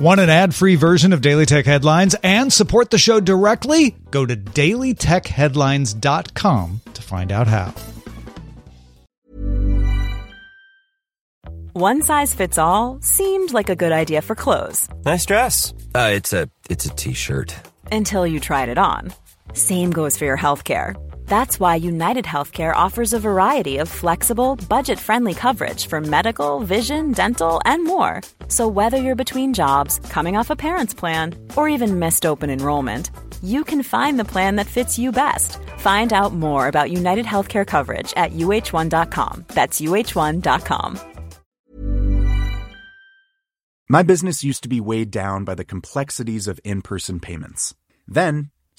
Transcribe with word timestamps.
Want 0.00 0.18
an 0.18 0.30
ad 0.30 0.54
free 0.54 0.76
version 0.76 1.12
of 1.12 1.20
Daily 1.20 1.44
Tech 1.44 1.66
Headlines 1.66 2.16
and 2.22 2.50
support 2.50 2.90
the 2.90 2.96
show 2.96 3.20
directly? 3.20 3.96
Go 4.10 4.24
to 4.24 4.34
dailytechheadlines.com 4.34 6.80
to 6.94 7.02
find 7.02 7.30
out 7.30 7.46
how. 7.46 7.74
One 11.74 12.00
size 12.00 12.32
fits 12.32 12.56
all 12.56 12.98
seemed 13.02 13.52
like 13.52 13.68
a 13.68 13.76
good 13.76 13.92
idea 13.92 14.22
for 14.22 14.34
clothes. 14.34 14.88
Nice 15.04 15.26
dress. 15.26 15.74
Uh, 15.94 16.12
it's 16.14 16.32
a 16.32 16.48
it's 16.70 16.86
a 16.86 16.90
t-shirt. 16.90 17.54
Until 17.92 18.26
you 18.26 18.40
tried 18.40 18.70
it 18.70 18.78
on. 18.78 19.12
Same 19.52 19.90
goes 19.90 20.16
for 20.16 20.24
your 20.24 20.38
healthcare. 20.38 20.96
That's 21.30 21.60
why 21.60 21.76
United 21.76 22.24
Healthcare 22.24 22.74
offers 22.74 23.12
a 23.12 23.20
variety 23.20 23.78
of 23.78 23.88
flexible, 23.88 24.56
budget 24.68 24.98
friendly 24.98 25.32
coverage 25.32 25.86
for 25.86 26.00
medical, 26.00 26.58
vision, 26.58 27.12
dental, 27.12 27.60
and 27.64 27.84
more. 27.84 28.20
So, 28.48 28.66
whether 28.66 28.96
you're 28.96 29.24
between 29.24 29.54
jobs, 29.54 30.00
coming 30.10 30.36
off 30.36 30.50
a 30.50 30.56
parent's 30.56 30.92
plan, 30.92 31.34
or 31.54 31.68
even 31.68 32.00
missed 32.00 32.26
open 32.26 32.50
enrollment, 32.50 33.12
you 33.42 33.62
can 33.62 33.84
find 33.84 34.18
the 34.18 34.24
plan 34.24 34.56
that 34.56 34.66
fits 34.66 34.98
you 34.98 35.12
best. 35.12 35.58
Find 35.76 36.12
out 36.12 36.34
more 36.34 36.66
about 36.66 36.90
United 36.90 37.26
Healthcare 37.26 37.66
coverage 37.66 38.12
at 38.16 38.32
uh1.com. 38.32 39.44
That's 39.54 39.80
uh1.com. 39.80 40.98
My 43.88 44.02
business 44.02 44.42
used 44.42 44.64
to 44.64 44.68
be 44.68 44.80
weighed 44.80 45.12
down 45.12 45.44
by 45.44 45.54
the 45.54 45.64
complexities 45.64 46.48
of 46.48 46.58
in 46.64 46.82
person 46.82 47.20
payments. 47.20 47.76
Then, 48.08 48.50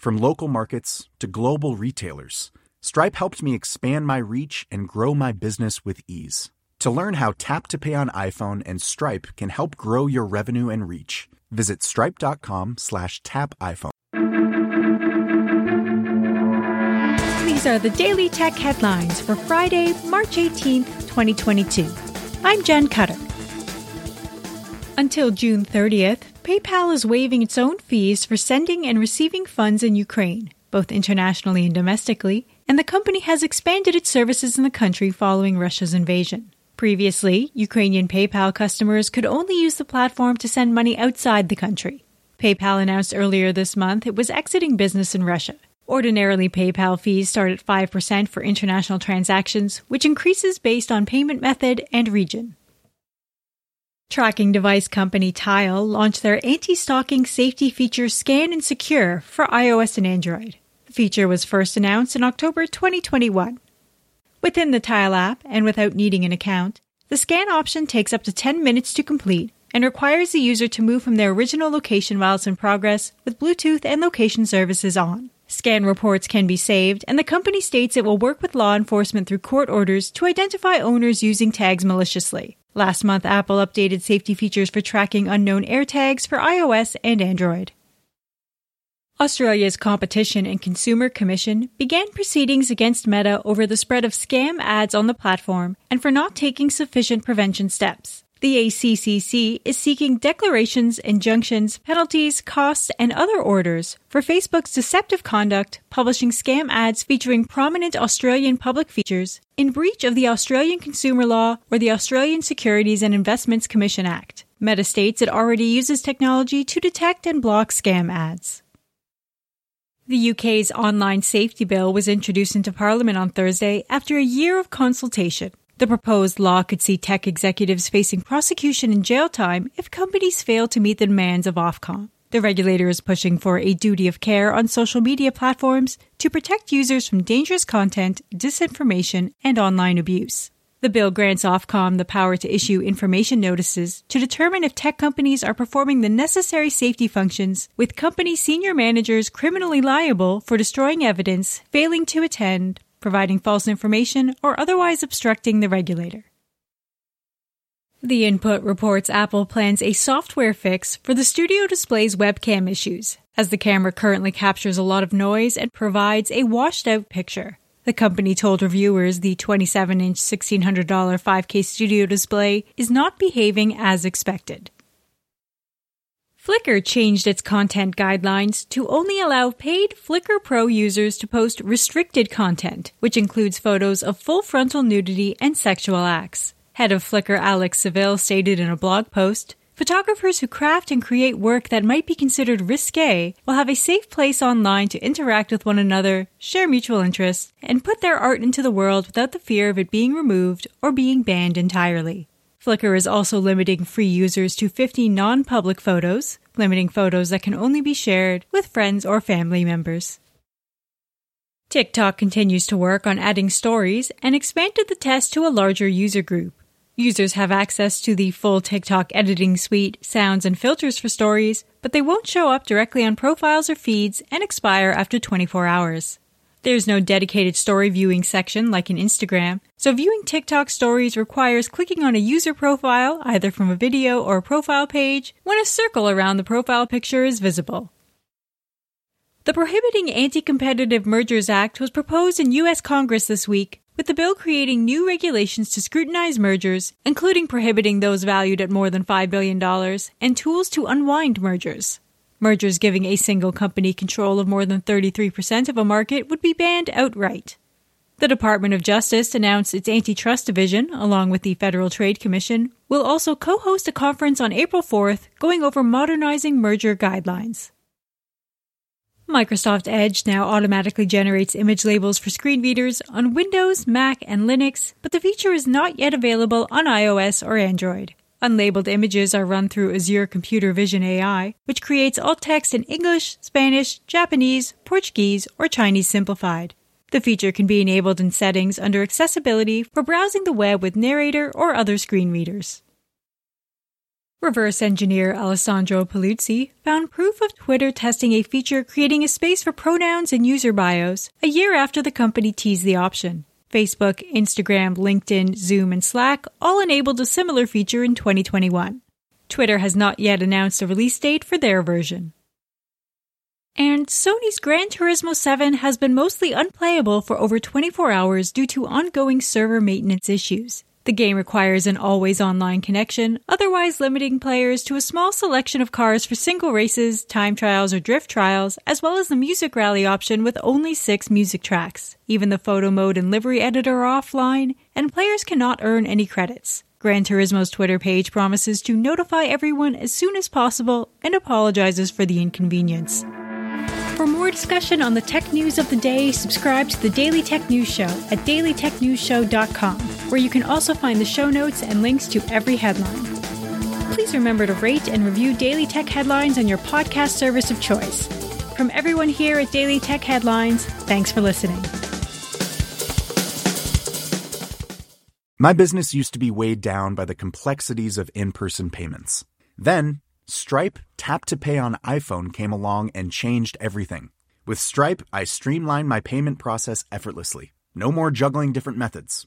From 0.00 0.16
local 0.16 0.48
markets 0.48 1.10
to 1.18 1.26
global 1.26 1.76
retailers, 1.76 2.52
Stripe 2.80 3.16
helped 3.16 3.42
me 3.42 3.54
expand 3.54 4.06
my 4.06 4.16
reach 4.16 4.66
and 4.70 4.88
grow 4.88 5.14
my 5.14 5.30
business 5.30 5.84
with 5.84 6.00
ease. 6.08 6.50
To 6.78 6.90
learn 6.90 7.14
how 7.20 7.34
Tap 7.36 7.66
to 7.66 7.76
Pay 7.76 7.92
on 7.92 8.08
iPhone 8.08 8.62
and 8.64 8.80
Stripe 8.80 9.26
can 9.36 9.50
help 9.50 9.76
grow 9.76 10.06
your 10.06 10.24
revenue 10.24 10.70
and 10.70 10.88
reach, 10.88 11.28
visit 11.50 11.82
stripe.com 11.82 12.76
slash 12.78 13.22
tap 13.24 13.54
iPhone. 13.60 13.90
These 17.44 17.66
are 17.66 17.78
the 17.78 17.90
Daily 17.90 18.30
Tech 18.30 18.54
headlines 18.54 19.20
for 19.20 19.36
Friday, 19.36 19.92
March 20.06 20.36
18th, 20.36 21.08
2022. 21.08 21.86
I'm 22.42 22.64
Jen 22.64 22.88
Cutter. 22.88 23.29
Until 25.00 25.30
June 25.30 25.64
30th, 25.64 26.24
PayPal 26.42 26.92
is 26.92 27.06
waiving 27.06 27.40
its 27.40 27.56
own 27.56 27.78
fees 27.78 28.26
for 28.26 28.36
sending 28.36 28.86
and 28.86 28.98
receiving 28.98 29.46
funds 29.46 29.82
in 29.82 29.96
Ukraine, 29.96 30.52
both 30.70 30.92
internationally 30.92 31.64
and 31.64 31.72
domestically, 31.72 32.46
and 32.68 32.78
the 32.78 32.84
company 32.84 33.20
has 33.20 33.42
expanded 33.42 33.94
its 33.94 34.10
services 34.10 34.58
in 34.58 34.62
the 34.62 34.68
country 34.68 35.10
following 35.10 35.56
Russia's 35.56 35.94
invasion. 35.94 36.52
Previously, 36.76 37.50
Ukrainian 37.54 38.08
PayPal 38.08 38.54
customers 38.54 39.08
could 39.08 39.24
only 39.24 39.58
use 39.58 39.76
the 39.76 39.86
platform 39.86 40.36
to 40.36 40.46
send 40.46 40.74
money 40.74 40.98
outside 40.98 41.48
the 41.48 41.56
country. 41.56 42.04
PayPal 42.38 42.82
announced 42.82 43.14
earlier 43.14 43.54
this 43.54 43.78
month 43.78 44.06
it 44.06 44.14
was 44.14 44.28
exiting 44.28 44.76
business 44.76 45.14
in 45.14 45.24
Russia. 45.24 45.56
Ordinarily, 45.88 46.50
PayPal 46.50 47.00
fees 47.00 47.30
start 47.30 47.52
at 47.52 47.64
5% 47.64 48.28
for 48.28 48.42
international 48.42 48.98
transactions, 48.98 49.78
which 49.88 50.04
increases 50.04 50.58
based 50.58 50.92
on 50.92 51.06
payment 51.06 51.40
method 51.40 51.88
and 51.90 52.06
region. 52.10 52.54
Tracking 54.10 54.50
device 54.50 54.88
company 54.88 55.30
Tile 55.30 55.86
launched 55.86 56.24
their 56.24 56.44
anti-stalking 56.44 57.26
safety 57.26 57.70
feature 57.70 58.08
Scan 58.08 58.52
and 58.52 58.62
Secure 58.62 59.20
for 59.20 59.46
iOS 59.46 59.98
and 59.98 60.06
Android. 60.06 60.56
The 60.86 60.92
feature 60.92 61.28
was 61.28 61.44
first 61.44 61.76
announced 61.76 62.16
in 62.16 62.24
October 62.24 62.66
2021. 62.66 63.60
Within 64.42 64.72
the 64.72 64.80
Tile 64.80 65.14
app 65.14 65.44
and 65.44 65.64
without 65.64 65.94
needing 65.94 66.24
an 66.24 66.32
account, 66.32 66.80
the 67.08 67.16
scan 67.16 67.48
option 67.52 67.86
takes 67.86 68.12
up 68.12 68.24
to 68.24 68.32
10 68.32 68.64
minutes 68.64 68.92
to 68.94 69.04
complete 69.04 69.52
and 69.72 69.84
requires 69.84 70.32
the 70.32 70.40
user 70.40 70.66
to 70.66 70.82
move 70.82 71.04
from 71.04 71.14
their 71.14 71.30
original 71.30 71.70
location 71.70 72.18
while 72.18 72.34
it's 72.34 72.48
in 72.48 72.56
progress 72.56 73.12
with 73.24 73.38
Bluetooth 73.38 73.84
and 73.84 74.00
location 74.00 74.44
services 74.44 74.96
on. 74.96 75.30
Scan 75.46 75.86
reports 75.86 76.26
can 76.26 76.48
be 76.48 76.56
saved, 76.56 77.04
and 77.06 77.16
the 77.16 77.22
company 77.22 77.60
states 77.60 77.96
it 77.96 78.04
will 78.04 78.18
work 78.18 78.42
with 78.42 78.56
law 78.56 78.74
enforcement 78.74 79.28
through 79.28 79.38
court 79.38 79.70
orders 79.70 80.10
to 80.10 80.26
identify 80.26 80.78
owners 80.78 81.22
using 81.22 81.52
tags 81.52 81.84
maliciously. 81.84 82.56
Last 82.74 83.02
month, 83.02 83.26
Apple 83.26 83.56
updated 83.56 84.00
safety 84.00 84.34
features 84.34 84.70
for 84.70 84.80
tracking 84.80 85.26
unknown 85.26 85.64
AirTags 85.64 86.26
for 86.26 86.38
iOS 86.38 86.94
and 87.02 87.20
Android. 87.20 87.72
Australia's 89.20 89.76
Competition 89.76 90.46
and 90.46 90.62
Consumer 90.62 91.08
Commission 91.08 91.68
began 91.76 92.10
proceedings 92.12 92.70
against 92.70 93.06
Meta 93.06 93.42
over 93.44 93.66
the 93.66 93.76
spread 93.76 94.04
of 94.04 94.12
scam 94.12 94.58
ads 94.60 94.94
on 94.94 95.08
the 95.08 95.14
platform 95.14 95.76
and 95.90 96.00
for 96.00 96.10
not 96.10 96.34
taking 96.34 96.70
sufficient 96.70 97.24
prevention 97.24 97.68
steps. 97.68 98.24
The 98.40 98.68
ACCC 98.68 99.60
is 99.66 99.76
seeking 99.76 100.16
declarations, 100.16 100.98
injunctions, 100.98 101.76
penalties, 101.76 102.40
costs, 102.40 102.90
and 102.98 103.12
other 103.12 103.38
orders 103.38 103.98
for 104.08 104.22
Facebook's 104.22 104.72
deceptive 104.72 105.22
conduct, 105.22 105.82
publishing 105.90 106.30
scam 106.30 106.68
ads 106.70 107.02
featuring 107.02 107.44
prominent 107.44 107.94
Australian 107.94 108.56
public 108.56 108.88
features 108.88 109.42
in 109.58 109.72
breach 109.72 110.04
of 110.04 110.14
the 110.14 110.26
Australian 110.26 110.78
Consumer 110.78 111.26
Law 111.26 111.58
or 111.70 111.78
the 111.78 111.90
Australian 111.90 112.40
Securities 112.40 113.02
and 113.02 113.14
Investments 113.14 113.66
Commission 113.66 114.06
Act. 114.06 114.46
Meta 114.58 114.84
states 114.84 115.20
it 115.20 115.28
already 115.28 115.64
uses 115.64 116.00
technology 116.00 116.64
to 116.64 116.80
detect 116.80 117.26
and 117.26 117.42
block 117.42 117.70
scam 117.70 118.10
ads. 118.10 118.62
The 120.08 120.30
UK's 120.30 120.72
online 120.72 121.20
safety 121.20 121.66
bill 121.66 121.92
was 121.92 122.08
introduced 122.08 122.56
into 122.56 122.72
Parliament 122.72 123.18
on 123.18 123.28
Thursday 123.28 123.84
after 123.90 124.16
a 124.16 124.22
year 124.22 124.58
of 124.58 124.70
consultation. 124.70 125.52
The 125.80 125.86
proposed 125.86 126.38
law 126.38 126.62
could 126.62 126.82
see 126.82 126.98
tech 126.98 127.26
executives 127.26 127.88
facing 127.88 128.20
prosecution 128.20 128.92
and 128.92 129.02
jail 129.02 129.30
time 129.30 129.70
if 129.78 129.90
companies 129.90 130.42
fail 130.42 130.68
to 130.68 130.78
meet 130.78 130.98
the 130.98 131.06
demands 131.06 131.46
of 131.46 131.54
Ofcom. 131.54 132.10
The 132.32 132.42
regulator 132.42 132.90
is 132.90 133.00
pushing 133.00 133.38
for 133.38 133.58
a 133.58 133.72
duty 133.72 134.06
of 134.06 134.20
care 134.20 134.52
on 134.52 134.68
social 134.68 135.00
media 135.00 135.32
platforms 135.32 135.96
to 136.18 136.28
protect 136.28 136.70
users 136.70 137.08
from 137.08 137.22
dangerous 137.22 137.64
content, 137.64 138.20
disinformation, 138.34 139.32
and 139.42 139.58
online 139.58 139.96
abuse. 139.96 140.50
The 140.82 140.90
bill 140.90 141.10
grants 141.10 141.44
Ofcom 141.44 141.96
the 141.96 142.04
power 142.04 142.36
to 142.36 142.54
issue 142.54 142.82
information 142.82 143.40
notices 143.40 144.04
to 144.08 144.18
determine 144.18 144.64
if 144.64 144.74
tech 144.74 144.98
companies 144.98 145.42
are 145.42 145.54
performing 145.54 146.02
the 146.02 146.10
necessary 146.10 146.68
safety 146.68 147.08
functions, 147.08 147.70
with 147.78 147.96
company 147.96 148.36
senior 148.36 148.74
managers 148.74 149.30
criminally 149.30 149.80
liable 149.80 150.42
for 150.42 150.58
destroying 150.58 151.02
evidence, 151.02 151.62
failing 151.72 152.04
to 152.04 152.22
attend, 152.22 152.80
providing 153.00 153.38
false 153.38 153.66
information, 153.66 154.34
or 154.42 154.58
otherwise 154.60 155.02
obstructing 155.02 155.60
the 155.60 155.68
regulator. 155.68 156.24
The 158.02 158.24
input 158.24 158.62
reports 158.62 159.10
Apple 159.10 159.44
plans 159.44 159.82
a 159.82 159.92
software 159.92 160.54
fix 160.54 160.96
for 160.96 161.12
the 161.12 161.24
Studio 161.24 161.66
Display's 161.66 162.16
webcam 162.16 162.70
issues, 162.70 163.18
as 163.36 163.50
the 163.50 163.58
camera 163.58 163.92
currently 163.92 164.32
captures 164.32 164.78
a 164.78 164.82
lot 164.82 165.02
of 165.02 165.12
noise 165.12 165.58
and 165.58 165.72
provides 165.72 166.30
a 166.30 166.44
washed 166.44 166.88
out 166.88 167.10
picture. 167.10 167.58
The 167.84 167.92
company 167.92 168.34
told 168.34 168.62
reviewers 168.62 169.20
the 169.20 169.34
27 169.34 170.00
inch 170.00 170.16
$1,600 170.16 170.86
5K 170.86 171.64
Studio 171.64 172.06
Display 172.06 172.64
is 172.76 172.90
not 172.90 173.18
behaving 173.18 173.76
as 173.76 174.04
expected. 174.04 174.70
Flickr 176.42 176.82
changed 176.82 177.26
its 177.26 177.42
content 177.42 177.96
guidelines 177.96 178.66
to 178.70 178.88
only 178.88 179.20
allow 179.20 179.50
paid 179.50 179.90
Flickr 179.90 180.42
Pro 180.42 180.68
users 180.68 181.18
to 181.18 181.26
post 181.26 181.60
restricted 181.60 182.30
content, 182.30 182.92
which 183.00 183.18
includes 183.18 183.58
photos 183.58 184.02
of 184.02 184.16
full 184.16 184.40
frontal 184.40 184.82
nudity 184.82 185.36
and 185.38 185.54
sexual 185.54 185.98
acts. 185.98 186.54
Head 186.72 186.92
of 186.92 187.04
Flickr 187.04 187.38
Alex 187.38 187.80
Seville 187.80 188.16
stated 188.16 188.58
in 188.58 188.70
a 188.70 188.76
blog 188.76 189.10
post, 189.10 189.54
Photographers 189.74 190.40
who 190.40 190.46
craft 190.46 190.90
and 190.90 191.02
create 191.02 191.38
work 191.38 191.68
that 191.68 191.84
might 191.84 192.06
be 192.06 192.14
considered 192.14 192.70
risque 192.70 193.34
will 193.44 193.54
have 193.54 193.68
a 193.68 193.74
safe 193.74 194.08
place 194.08 194.40
online 194.40 194.88
to 194.88 194.98
interact 195.04 195.52
with 195.52 195.66
one 195.66 195.78
another, 195.78 196.28
share 196.38 196.66
mutual 196.66 197.00
interests, 197.00 197.52
and 197.62 197.84
put 197.84 198.00
their 198.00 198.16
art 198.16 198.42
into 198.42 198.62
the 198.62 198.70
world 198.70 199.06
without 199.06 199.32
the 199.32 199.38
fear 199.38 199.68
of 199.68 199.78
it 199.78 199.90
being 199.90 200.14
removed 200.14 200.66
or 200.80 200.90
being 200.90 201.22
banned 201.22 201.58
entirely. 201.58 202.29
Flickr 202.62 202.94
is 202.94 203.06
also 203.06 203.38
limiting 203.38 203.84
free 203.86 204.06
users 204.06 204.54
to 204.56 204.68
50 204.68 205.08
non 205.08 205.44
public 205.44 205.80
photos, 205.80 206.38
limiting 206.58 206.90
photos 206.90 207.30
that 207.30 207.42
can 207.42 207.54
only 207.54 207.80
be 207.80 207.94
shared 207.94 208.44
with 208.52 208.66
friends 208.66 209.06
or 209.06 209.22
family 209.22 209.64
members. 209.64 210.20
TikTok 211.70 212.18
continues 212.18 212.66
to 212.66 212.76
work 212.76 213.06
on 213.06 213.18
adding 213.18 213.48
stories 213.48 214.12
and 214.22 214.34
expanded 214.34 214.88
the 214.88 214.94
test 214.94 215.32
to 215.32 215.46
a 215.46 215.48
larger 215.48 215.88
user 215.88 216.20
group. 216.20 216.52
Users 216.96 217.32
have 217.32 217.50
access 217.50 217.98
to 218.02 218.14
the 218.14 218.30
full 218.30 218.60
TikTok 218.60 219.10
editing 219.14 219.56
suite, 219.56 219.96
sounds, 220.02 220.44
and 220.44 220.58
filters 220.58 220.98
for 220.98 221.08
stories, 221.08 221.64
but 221.80 221.92
they 221.92 222.02
won't 222.02 222.26
show 222.26 222.50
up 222.50 222.66
directly 222.66 223.04
on 223.06 223.16
profiles 223.16 223.70
or 223.70 223.74
feeds 223.74 224.22
and 224.30 224.42
expire 224.42 224.90
after 224.90 225.18
24 225.18 225.66
hours. 225.66 226.18
There's 226.62 226.86
no 226.86 227.00
dedicated 227.00 227.56
story 227.56 227.88
viewing 227.88 228.22
section 228.22 228.70
like 228.70 228.90
in 228.90 228.98
Instagram, 228.98 229.60
so 229.78 229.94
viewing 229.94 230.22
TikTok 230.26 230.68
stories 230.68 231.16
requires 231.16 231.68
clicking 231.68 232.02
on 232.04 232.14
a 232.14 232.18
user 232.18 232.52
profile, 232.52 233.22
either 233.24 233.50
from 233.50 233.70
a 233.70 233.76
video 233.76 234.22
or 234.22 234.36
a 234.36 234.42
profile 234.42 234.86
page, 234.86 235.34
when 235.42 235.58
a 235.58 235.64
circle 235.64 236.10
around 236.10 236.36
the 236.36 236.44
profile 236.44 236.86
picture 236.86 237.24
is 237.24 237.40
visible. 237.40 237.90
The 239.44 239.54
Prohibiting 239.54 240.10
Anti 240.10 240.42
Competitive 240.42 241.06
Mergers 241.06 241.48
Act 241.48 241.80
was 241.80 241.88
proposed 241.88 242.38
in 242.38 242.52
U.S. 242.52 242.82
Congress 242.82 243.26
this 243.26 243.48
week, 243.48 243.80
with 243.96 244.06
the 244.06 244.12
bill 244.12 244.34
creating 244.34 244.84
new 244.84 245.06
regulations 245.06 245.70
to 245.70 245.80
scrutinize 245.80 246.38
mergers, 246.38 246.92
including 247.06 247.46
prohibiting 247.46 248.00
those 248.00 248.24
valued 248.24 248.60
at 248.60 248.70
more 248.70 248.90
than 248.90 249.02
$5 249.02 249.30
billion, 249.30 249.62
and 250.20 250.36
tools 250.36 250.68
to 250.68 250.84
unwind 250.84 251.40
mergers. 251.40 252.00
Mergers 252.40 252.78
giving 252.78 253.04
a 253.04 253.16
single 253.16 253.52
company 253.52 253.92
control 253.92 254.40
of 254.40 254.48
more 254.48 254.64
than 254.64 254.80
33% 254.80 255.68
of 255.68 255.76
a 255.76 255.84
market 255.84 256.30
would 256.30 256.40
be 256.40 256.54
banned 256.54 256.88
outright. 256.94 257.58
The 258.16 258.28
Department 258.28 258.72
of 258.72 258.82
Justice 258.82 259.34
announced 259.34 259.74
its 259.74 259.88
antitrust 259.88 260.46
division, 260.46 260.92
along 260.92 261.28
with 261.28 261.42
the 261.42 261.54
Federal 261.54 261.90
Trade 261.90 262.18
Commission, 262.18 262.72
will 262.88 263.02
also 263.02 263.36
co 263.36 263.58
host 263.58 263.88
a 263.88 263.92
conference 263.92 264.40
on 264.40 264.52
April 264.52 264.82
4th 264.82 265.28
going 265.38 265.62
over 265.62 265.82
modernizing 265.82 266.60
merger 266.60 266.96
guidelines. 266.96 267.70
Microsoft 269.28 269.86
Edge 269.86 270.26
now 270.26 270.48
automatically 270.48 271.06
generates 271.06 271.54
image 271.54 271.84
labels 271.84 272.18
for 272.18 272.30
screen 272.30 272.62
readers 272.62 273.00
on 273.10 273.32
Windows, 273.32 273.86
Mac, 273.86 274.24
and 274.26 274.42
Linux, 274.42 274.94
but 275.02 275.12
the 275.12 275.20
feature 275.20 275.52
is 275.52 275.66
not 275.66 275.98
yet 275.98 276.14
available 276.14 276.66
on 276.70 276.86
iOS 276.86 277.46
or 277.46 277.56
Android. 277.56 278.14
Unlabeled 278.42 278.88
images 278.88 279.34
are 279.34 279.44
run 279.44 279.68
through 279.68 279.94
Azure 279.94 280.26
Computer 280.26 280.72
Vision 280.72 281.02
AI, 281.02 281.54
which 281.66 281.82
creates 281.82 282.18
alt 282.18 282.40
text 282.40 282.72
in 282.72 282.84
English, 282.84 283.36
Spanish, 283.42 283.98
Japanese, 284.06 284.72
Portuguese, 284.86 285.46
or 285.58 285.68
Chinese 285.68 286.08
simplified. 286.08 286.74
The 287.12 287.20
feature 287.20 287.52
can 287.52 287.66
be 287.66 287.82
enabled 287.82 288.18
in 288.18 288.30
settings 288.30 288.78
under 288.78 289.02
Accessibility 289.02 289.82
for 289.82 290.02
browsing 290.02 290.44
the 290.44 290.54
web 290.54 290.80
with 290.80 290.96
Narrator 290.96 291.52
or 291.54 291.74
other 291.74 291.98
screen 291.98 292.30
readers. 292.30 292.82
Reverse 294.40 294.80
engineer 294.80 295.34
Alessandro 295.34 296.06
Paluzzi 296.06 296.70
found 296.82 297.10
proof 297.10 297.42
of 297.42 297.54
Twitter 297.54 297.92
testing 297.92 298.32
a 298.32 298.42
feature 298.42 298.82
creating 298.82 299.22
a 299.22 299.28
space 299.28 299.62
for 299.62 299.72
pronouns 299.72 300.32
in 300.32 300.44
user 300.44 300.72
bios 300.72 301.28
a 301.42 301.46
year 301.46 301.74
after 301.74 302.00
the 302.00 302.10
company 302.10 302.52
teased 302.52 302.84
the 302.84 302.96
option. 302.96 303.44
Facebook, 303.70 304.28
Instagram, 304.32 304.96
LinkedIn, 304.96 305.56
Zoom, 305.56 305.92
and 305.92 306.02
Slack 306.02 306.44
all 306.60 306.80
enabled 306.80 307.20
a 307.20 307.26
similar 307.26 307.66
feature 307.66 308.02
in 308.02 308.14
2021. 308.14 309.00
Twitter 309.48 309.78
has 309.78 309.94
not 309.94 310.18
yet 310.18 310.42
announced 310.42 310.82
a 310.82 310.86
release 310.86 311.18
date 311.18 311.44
for 311.44 311.56
their 311.56 311.82
version. 311.82 312.32
And 313.76 314.08
Sony's 314.08 314.58
Gran 314.58 314.88
Turismo 314.88 315.34
7 315.34 315.74
has 315.74 315.96
been 315.96 316.14
mostly 316.14 316.52
unplayable 316.52 317.20
for 317.20 317.38
over 317.38 317.60
24 317.60 318.10
hours 318.10 318.50
due 318.50 318.66
to 318.66 318.86
ongoing 318.86 319.40
server 319.40 319.80
maintenance 319.80 320.28
issues. 320.28 320.82
The 321.10 321.14
game 321.14 321.36
requires 321.36 321.88
an 321.88 321.96
always 321.96 322.40
online 322.40 322.82
connection, 322.82 323.40
otherwise 323.48 323.98
limiting 323.98 324.38
players 324.38 324.84
to 324.84 324.94
a 324.94 325.00
small 325.00 325.32
selection 325.32 325.82
of 325.82 325.90
cars 325.90 326.24
for 326.24 326.36
single 326.36 326.70
races, 326.70 327.24
time 327.24 327.56
trials, 327.56 327.92
or 327.92 327.98
drift 327.98 328.30
trials, 328.30 328.78
as 328.86 329.02
well 329.02 329.16
as 329.16 329.26
the 329.26 329.34
music 329.34 329.74
rally 329.74 330.06
option 330.06 330.44
with 330.44 330.56
only 330.62 330.94
six 330.94 331.28
music 331.28 331.64
tracks. 331.64 332.16
Even 332.28 332.50
the 332.50 332.58
photo 332.58 332.92
mode 332.92 333.18
and 333.18 333.28
livery 333.28 333.60
editor 333.60 334.04
are 334.04 334.22
offline, 334.22 334.76
and 334.94 335.12
players 335.12 335.42
cannot 335.42 335.80
earn 335.82 336.06
any 336.06 336.26
credits. 336.26 336.84
Gran 337.00 337.24
Turismo's 337.24 337.70
Twitter 337.70 337.98
page 337.98 338.30
promises 338.30 338.80
to 338.82 338.94
notify 338.94 339.46
everyone 339.46 339.96
as 339.96 340.14
soon 340.14 340.36
as 340.36 340.46
possible 340.46 341.08
and 341.22 341.34
apologizes 341.34 342.12
for 342.12 342.24
the 342.24 342.40
inconvenience. 342.40 343.24
For 344.14 344.28
more 344.28 344.52
discussion 344.52 345.02
on 345.02 345.14
the 345.14 345.22
tech 345.22 345.52
news 345.52 345.76
of 345.76 345.90
the 345.90 345.96
day, 345.96 346.30
subscribe 346.30 346.88
to 346.90 347.02
the 347.02 347.10
Daily 347.10 347.42
Tech 347.42 347.68
News 347.68 347.92
Show 347.92 348.04
at 348.30 348.38
dailytechnewsshow.com, 348.46 349.98
where 350.30 350.40
you 350.40 350.48
can 350.48 350.62
also 350.62 350.94
find 350.94 351.20
the 351.20 351.24
show 351.24 351.50
notes 351.50 351.82
and 351.82 352.02
links 352.02 352.26
to 352.28 352.40
every 352.52 352.76
headline. 352.76 353.24
Please 354.14 354.34
remember 354.34 354.66
to 354.66 354.74
rate 354.74 355.08
and 355.08 355.24
review 355.24 355.56
Daily 355.56 355.86
Tech 355.86 356.08
Headlines 356.08 356.58
on 356.58 356.68
your 356.68 356.78
podcast 356.78 357.30
service 357.30 357.70
of 357.70 357.80
choice. 357.80 358.26
From 358.76 358.90
everyone 358.94 359.28
here 359.28 359.58
at 359.58 359.70
Daily 359.72 360.00
Tech 360.00 360.22
Headlines, 360.24 360.84
thanks 360.84 361.30
for 361.30 361.40
listening. 361.40 361.82
My 365.58 365.74
business 365.74 366.14
used 366.14 366.32
to 366.32 366.38
be 366.38 366.50
weighed 366.50 366.80
down 366.80 367.14
by 367.14 367.26
the 367.26 367.34
complexities 367.34 368.16
of 368.16 368.30
in 368.34 368.52
person 368.52 368.88
payments. 368.88 369.44
Then, 369.76 370.22
Stripe 370.46 370.98
Tap 371.18 371.44
to 371.44 371.56
Pay 371.56 371.76
on 371.76 371.98
iPhone 372.04 372.50
came 372.52 372.72
along 372.72 373.10
and 373.14 373.30
changed 373.30 373.76
everything. 373.78 374.30
With 374.66 374.78
Stripe, 374.78 375.22
I 375.32 375.44
streamlined 375.44 376.08
my 376.08 376.20
payment 376.20 376.58
process 376.58 377.04
effortlessly. 377.12 377.72
No 377.94 378.10
more 378.10 378.30
juggling 378.30 378.72
different 378.72 378.98
methods. 378.98 379.46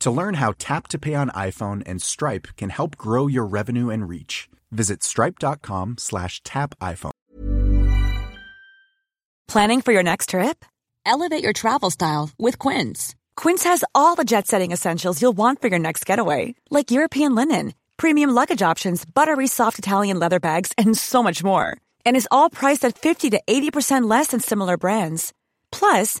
To 0.00 0.10
learn 0.10 0.34
how 0.34 0.52
Tap 0.58 0.88
to 0.88 0.98
Pay 0.98 1.14
on 1.14 1.30
iPhone 1.30 1.82
and 1.86 2.02
Stripe 2.02 2.48
can 2.56 2.70
help 2.70 2.96
grow 2.96 3.26
your 3.26 3.46
revenue 3.46 3.90
and 3.90 4.08
reach, 4.08 4.48
visit 4.70 5.02
stripe.com 5.02 5.96
slash 5.98 6.42
tap 6.42 6.74
iPhone. 6.80 7.12
Planning 9.48 9.80
for 9.80 9.92
your 9.92 10.02
next 10.02 10.30
trip? 10.30 10.64
Elevate 11.04 11.42
your 11.42 11.52
travel 11.52 11.90
style 11.90 12.30
with 12.38 12.58
Quince. 12.58 13.14
Quince 13.36 13.64
has 13.64 13.84
all 13.94 14.14
the 14.14 14.24
jet-setting 14.24 14.72
essentials 14.72 15.20
you'll 15.20 15.32
want 15.32 15.60
for 15.60 15.68
your 15.68 15.78
next 15.78 16.06
getaway, 16.06 16.54
like 16.70 16.90
European 16.90 17.34
linen, 17.34 17.74
premium 17.96 18.30
luggage 18.30 18.62
options, 18.62 19.04
buttery 19.04 19.46
soft 19.46 19.78
Italian 19.78 20.18
leather 20.18 20.40
bags, 20.40 20.72
and 20.78 20.96
so 20.96 21.22
much 21.22 21.42
more 21.42 21.76
and 22.04 22.16
is 22.16 22.28
all 22.30 22.50
priced 22.50 22.84
at 22.84 22.98
50 22.98 23.30
to 23.30 23.40
80% 23.46 24.08
less 24.08 24.28
than 24.28 24.40
similar 24.40 24.76
brands. 24.76 25.32
Plus, 25.72 26.20